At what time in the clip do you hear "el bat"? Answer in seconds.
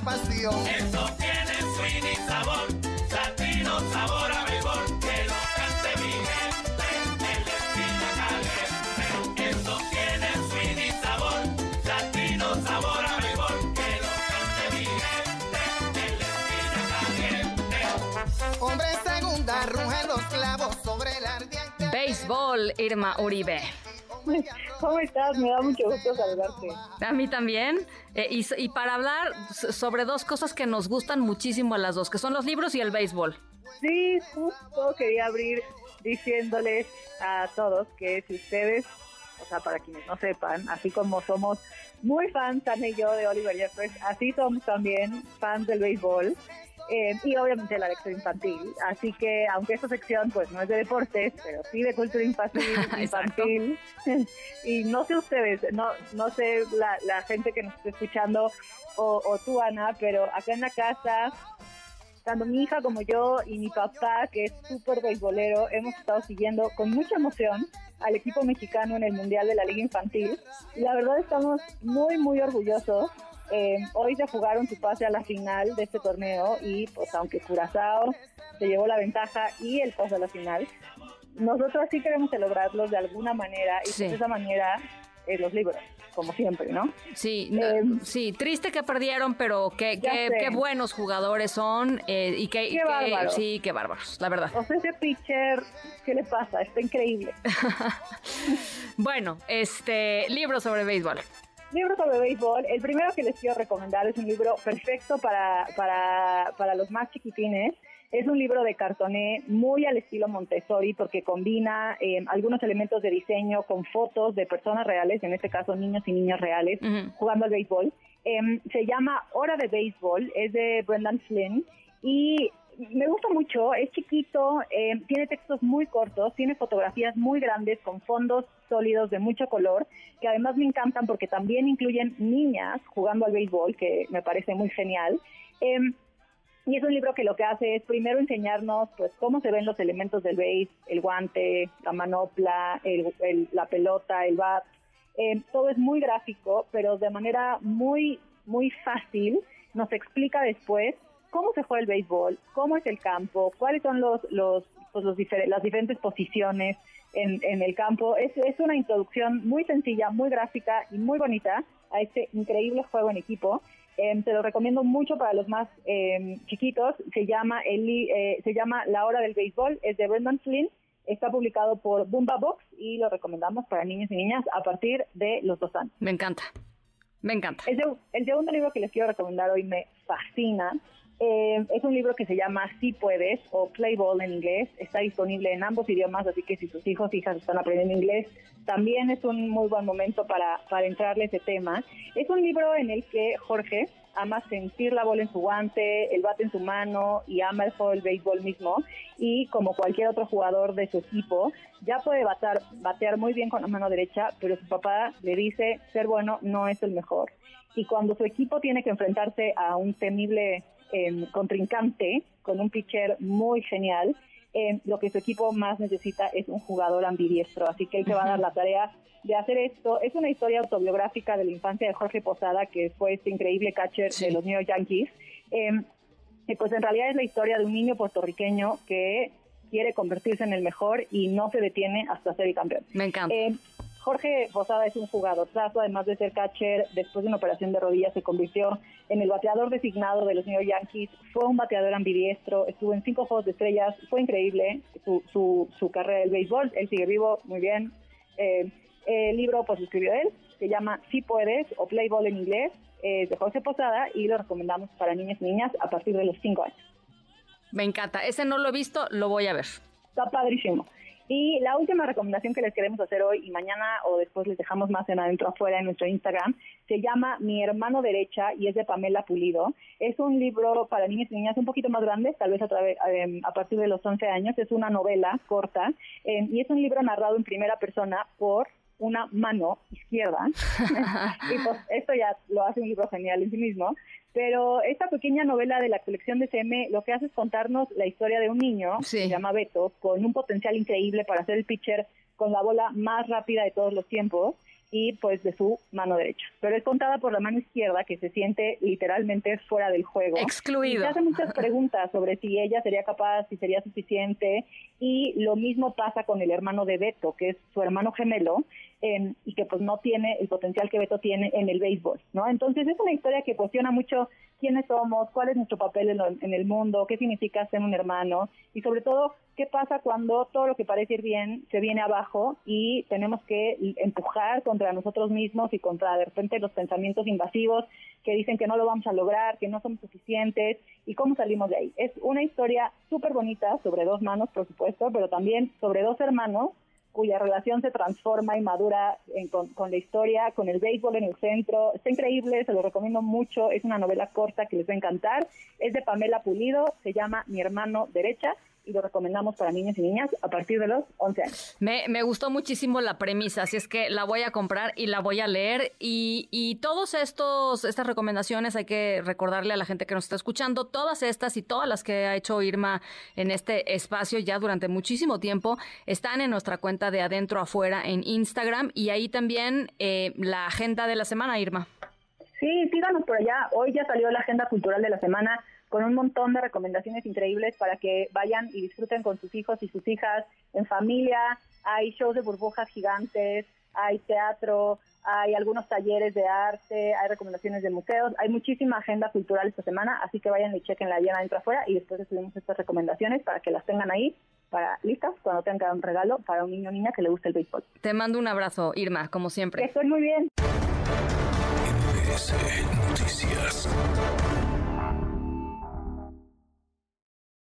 144.26-144.64